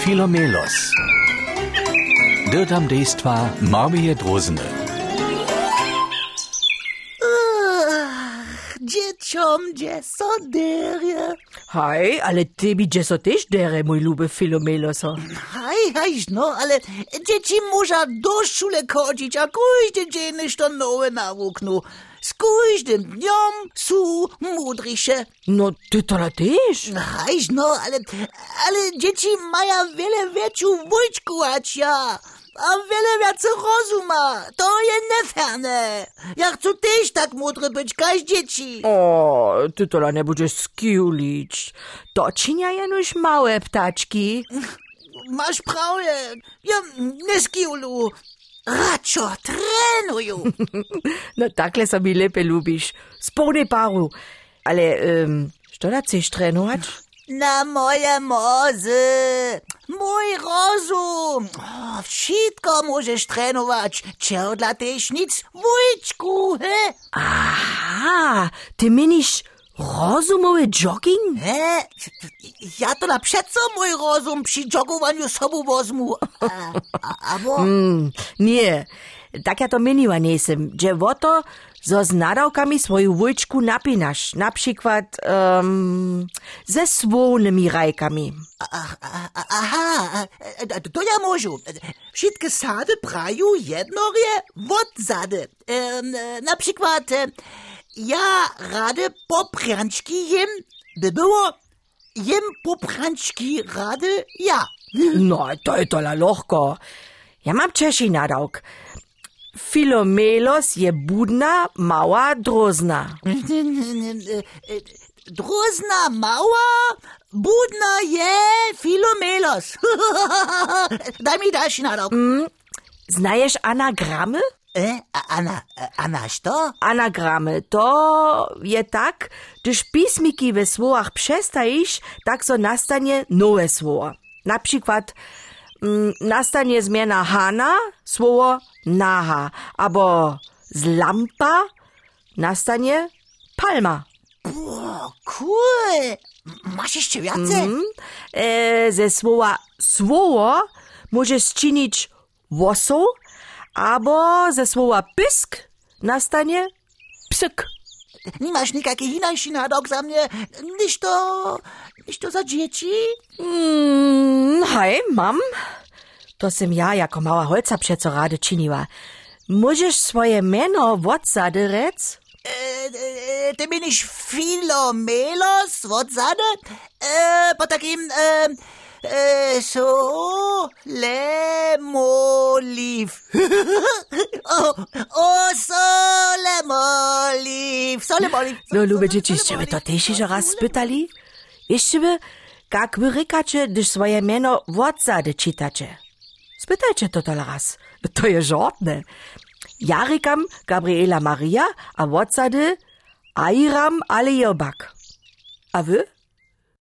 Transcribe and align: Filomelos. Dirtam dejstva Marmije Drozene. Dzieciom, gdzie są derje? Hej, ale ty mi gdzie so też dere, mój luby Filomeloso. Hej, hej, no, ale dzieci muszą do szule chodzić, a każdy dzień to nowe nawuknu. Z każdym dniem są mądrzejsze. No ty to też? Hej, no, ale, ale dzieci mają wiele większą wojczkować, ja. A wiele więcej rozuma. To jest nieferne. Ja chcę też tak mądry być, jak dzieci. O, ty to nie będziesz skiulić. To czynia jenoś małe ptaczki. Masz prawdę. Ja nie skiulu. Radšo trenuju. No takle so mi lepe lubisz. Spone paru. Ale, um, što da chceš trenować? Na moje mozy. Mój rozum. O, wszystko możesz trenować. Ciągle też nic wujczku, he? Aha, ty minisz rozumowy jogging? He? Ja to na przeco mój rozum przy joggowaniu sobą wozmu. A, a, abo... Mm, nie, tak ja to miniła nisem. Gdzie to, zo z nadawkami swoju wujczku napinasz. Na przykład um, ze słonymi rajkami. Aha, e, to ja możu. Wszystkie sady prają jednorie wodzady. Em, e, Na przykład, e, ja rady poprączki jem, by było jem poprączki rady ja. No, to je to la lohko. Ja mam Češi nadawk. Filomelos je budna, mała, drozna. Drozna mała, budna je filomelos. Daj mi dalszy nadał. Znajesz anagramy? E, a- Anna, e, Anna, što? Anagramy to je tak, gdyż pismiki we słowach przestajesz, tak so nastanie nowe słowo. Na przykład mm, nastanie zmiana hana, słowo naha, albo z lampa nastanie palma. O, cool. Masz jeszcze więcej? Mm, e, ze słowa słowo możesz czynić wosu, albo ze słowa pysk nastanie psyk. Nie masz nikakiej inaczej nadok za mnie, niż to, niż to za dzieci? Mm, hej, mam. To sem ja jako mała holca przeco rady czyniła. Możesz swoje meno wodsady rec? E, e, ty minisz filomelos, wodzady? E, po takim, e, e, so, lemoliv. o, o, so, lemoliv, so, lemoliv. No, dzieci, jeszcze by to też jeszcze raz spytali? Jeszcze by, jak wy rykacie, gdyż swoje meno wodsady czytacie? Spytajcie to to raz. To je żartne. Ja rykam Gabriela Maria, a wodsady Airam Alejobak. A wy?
Filomelos. 0.00 0.92
Dirtam 2.52 2.88
dejstva 2.88 3.48
Marmije 3.60 4.14
Drozene. 4.14 4.62
Dzieciom, 8.80 9.60
gdzie 9.74 10.02
są 10.02 10.24
derje? 10.40 11.34
Hej, 11.68 12.20
ale 12.20 12.44
ty 12.44 12.76
mi 12.76 12.88
gdzie 12.88 13.04
so 13.04 13.18
też 13.18 13.46
dere, 13.46 13.84
mój 13.84 14.00
luby 14.00 14.28
Filomeloso. 14.28 15.16
Hej, 15.52 15.92
hej, 15.94 16.24
no, 16.30 16.56
ale 16.60 16.80
dzieci 17.26 17.54
muszą 17.72 17.94
do 18.20 18.44
szule 18.44 18.82
chodzić, 18.92 19.36
a 19.36 19.48
każdy 19.48 20.10
dzień 20.10 20.34
to 20.56 20.68
nowe 20.68 21.10
nawuknu. 21.10 21.82
Z 22.20 22.34
każdym 22.34 23.02
dniem 23.02 23.70
są 23.74 23.94
mądrzejsze. 24.40 25.26
No 25.46 25.70
ty 25.90 26.02
to 26.02 26.16
też? 26.16 26.90
Hej, 27.26 27.40
no, 27.52 27.66
ale, 27.86 27.98
ale 28.66 28.98
dzieci 28.98 29.28
mają 29.52 29.96
wiele 29.96 30.30
większą 30.30 30.88
wojczkować, 30.88 31.76
ja. 31.76 32.18
A 32.56 32.76
wiele 32.90 33.18
więcej 33.26 33.50
rozuma. 33.56 34.44
To 34.56 34.80
jest 34.80 35.04
nieferne. 35.10 36.06
Ja 36.36 36.52
chcę 36.52 36.74
też 36.74 37.12
tak 37.12 37.32
mądry 37.32 37.70
być, 37.70 37.94
jak 38.00 38.22
dzieci. 38.24 38.82
O, 38.84 39.54
ty 39.76 39.86
to 39.86 40.10
nie 40.10 40.24
będziesz 40.24 40.52
skiulić. 40.52 41.74
To 42.14 42.32
czynia 42.32 42.72
jenoś 42.72 43.14
małe 43.14 43.60
ptaczki. 43.60 44.44
Masz 45.30 45.62
prawdę. 45.62 46.34
Ja 46.64 46.74
nie 47.00 47.40
skiulu. 47.40 48.10
Radšo 48.70 49.30
trenuju. 49.42 50.38
No 51.36 51.48
takle 51.56 51.86
so 51.86 52.00
mi 52.00 52.14
lepe 52.14 52.42
lubisz. 52.44 52.92
Spone 53.20 53.66
paru. 53.66 54.10
Ale, 54.64 54.96
um, 55.24 55.50
što 55.72 55.90
da 55.90 56.00
chceš 56.02 56.30
trenować? 56.30 56.80
Na 57.28 57.64
moje 57.64 58.20
mozy. 58.20 59.60
Mój 59.88 60.36
rozum. 60.36 61.48
O, 61.58 62.02
wszystko 62.02 62.82
możesz 62.82 63.26
trenować. 63.26 64.02
Ciągle 64.18 64.74
też 64.74 65.10
nic 65.10 65.44
wujczku, 65.54 66.58
he? 66.58 66.94
Aha, 67.12 68.50
ty 68.76 68.90
minisz 68.90 69.44
rozumowy 69.80 70.68
jogging? 70.68 71.38
He? 71.42 71.84
Ja 72.78 72.94
to 72.94 73.06
na 73.06 73.18
przeco 73.18 73.60
mój 73.76 73.90
rozum 73.90 74.42
przy 74.42 74.60
joggowaniu 74.74 75.28
sobą 75.28 75.62
wozmu. 75.62 76.16
A, 76.40 76.72
a, 77.02 77.34
abo... 77.34 77.58
Mm, 77.64 78.10
nie, 78.38 78.86
tak 79.44 79.60
ja 79.60 79.68
to 79.68 79.78
miniła 79.78 80.18
nisem. 80.18 80.70
Gdzie 80.70 80.98
to, 81.20 81.42
zo 81.82 82.04
z 82.04 82.12
nadawkami 82.12 82.78
swoju 82.78 83.14
wujczku 83.14 83.60
napinasz. 83.60 84.34
Na 84.34 84.52
przykład 84.52 85.16
um, 85.56 86.26
ze 86.66 86.86
słonymi 86.86 87.70
rajkami. 87.70 88.32
Aha, 89.34 90.26
e, 90.58 90.80
to 90.80 91.02
ja 91.02 91.18
możu. 91.22 91.60
Wszystkie 92.12 92.50
sady 92.50 92.96
prają 92.96 93.44
jednorie 93.54 94.32
wodzady. 94.56 95.48
Em, 95.66 96.14
e, 96.14 96.40
Na 96.40 96.56
przykład, 96.56 97.12
e, 97.12 97.26
ja 97.96 98.48
rady 98.58 99.10
poprączki 99.28 100.30
jem, 100.30 100.48
by 100.96 101.12
było 101.12 101.52
jem 102.16 102.44
poprączki 102.64 103.62
rady 103.62 104.24
ja. 104.38 104.66
No, 105.30 105.46
to 105.64 105.76
je 105.76 105.86
to 105.86 105.98
la 106.00 106.14
lohko. 106.14 106.76
Ja 107.44 107.54
mam 107.54 107.72
Češi 107.72 108.10
nadawk. 108.10 108.62
Filomelos 109.56 110.76
je 110.76 110.92
budna, 110.92 111.68
mała, 111.76 112.34
drozna. 112.34 113.16
Drozna 115.26 116.08
mała, 116.10 116.96
budna 117.32 118.00
je 118.08 118.34
filomelos. 118.76 119.76
Daj 121.26 121.38
mi 121.38 121.52
dalszy 121.52 121.82
nadał. 121.82 122.08
Znajesz 123.08 123.58
anagramy? 123.62 124.40
E, 124.76 125.00
a- 125.12 125.26
Anna, 125.28 125.60
e, 125.76 125.88
Anna, 125.96 126.28
što? 126.28 126.72
Anagramy 126.80 127.62
to 127.62 128.54
je 128.62 128.84
tak, 128.84 129.30
gdyż 129.62 129.84
pismiki 129.92 130.52
we 130.52 130.66
słowach 130.66 131.10
przestajesz, 131.10 132.00
tak 132.24 132.44
so 132.44 132.58
nastanie 132.58 133.26
nowe 133.30 133.68
słowo. 133.68 134.12
Na 134.44 134.58
przykład 134.58 135.14
mm, 135.82 136.12
nastanie 136.20 136.82
zmiana 136.82 137.24
hana, 137.24 137.74
słowo 138.04 138.58
naha, 138.86 139.50
albo 139.76 140.38
z 140.70 140.84
lampa 140.84 141.64
nastanie 142.36 143.08
palma. 143.56 144.04
O, 144.44 145.12
cool. 145.24 146.16
Masz 146.76 146.96
jeszcze 146.96 147.20
więcej? 147.20 147.62
Mm, 147.62 147.82
e, 148.32 148.92
ze 148.92 149.10
słowa 149.10 149.58
słowo 149.80 150.62
możesz 151.12 151.54
czynić 151.54 152.10
wosu, 152.50 153.06
albo 153.74 154.46
ze 154.52 154.66
słowa 154.66 155.02
pysk 155.16 155.56
nastanie 156.02 156.66
psyk. 157.30 157.66
Nie 158.40 158.52
masz 158.52 158.72
nikakiej 158.72 159.08
inaczej 159.08 159.52
nadok 159.52 159.88
za 159.88 160.02
mnie, 160.02 160.28
niż 160.80 160.98
to, 160.98 161.58
niż 162.06 162.18
to 162.18 162.30
za 162.30 162.44
dzieci? 162.44 162.90
Mm, 163.38 164.64
hej, 164.64 165.00
mam. 165.12 165.38
To 166.38 166.50
sem 166.50 166.72
ja 166.72 166.94
jako 166.94 167.20
mała 167.20 167.44
holca 167.44 167.78
przeco 167.78 168.10
rady 168.10 168.38
czyniła. 168.38 168.86
Możesz 169.48 169.96
swoje 169.96 170.42
meno 170.42 170.96
wodsady 170.96 171.68
rec? 171.68 172.18
E, 172.44 172.50
e, 173.48 173.54
ty 173.54 173.68
minisz 173.68 174.08
filomelos, 174.28 175.86
wodzady? 175.86 176.42
E, 177.00 177.54
po 177.58 177.66
takim, 177.66 178.10
e, 178.10 178.14
e, 178.14 178.48
so, 179.60 180.68
lemoliv. 180.86 182.30
o, 184.58 184.74
o, 185.14 185.54
so, 185.54 185.74
lemoliv, 186.42 188.04
so, 188.04 188.18
lemoliv. 188.20 188.58
No, 188.72 189.08
dzieci, 189.08 189.32
jeszcze 189.32 189.58
by 189.58 189.66
to 189.66 189.80
też 189.80 190.08
jeszcze 190.08 190.26
raz 190.26 190.46
spytali? 190.46 191.08
Jeszcze 191.68 192.00
by, 192.00 192.18
jak 192.74 192.98
wy 192.98 193.10
rykacie, 193.10 193.68
gdyż 193.68 193.88
swoje 193.88 194.22
meno 194.22 194.62
wodsady 194.68 195.34
czytacie? 195.34 195.96
Spytajcie 196.58 197.08
to 197.08 197.22
to 197.22 197.34
raz. 197.34 197.78
To 198.14 198.26
je 198.26 198.42
żartne. 198.42 199.02
Ja 199.80 200.04
rykam 200.04 200.44
Gabriela 200.66 201.20
Maria, 201.20 201.66
a 201.94 202.06
wodsady 202.06 202.76
Airam 203.34 204.00
Alejobak. 204.08 204.92
A 205.72 205.82
wy? 205.82 206.04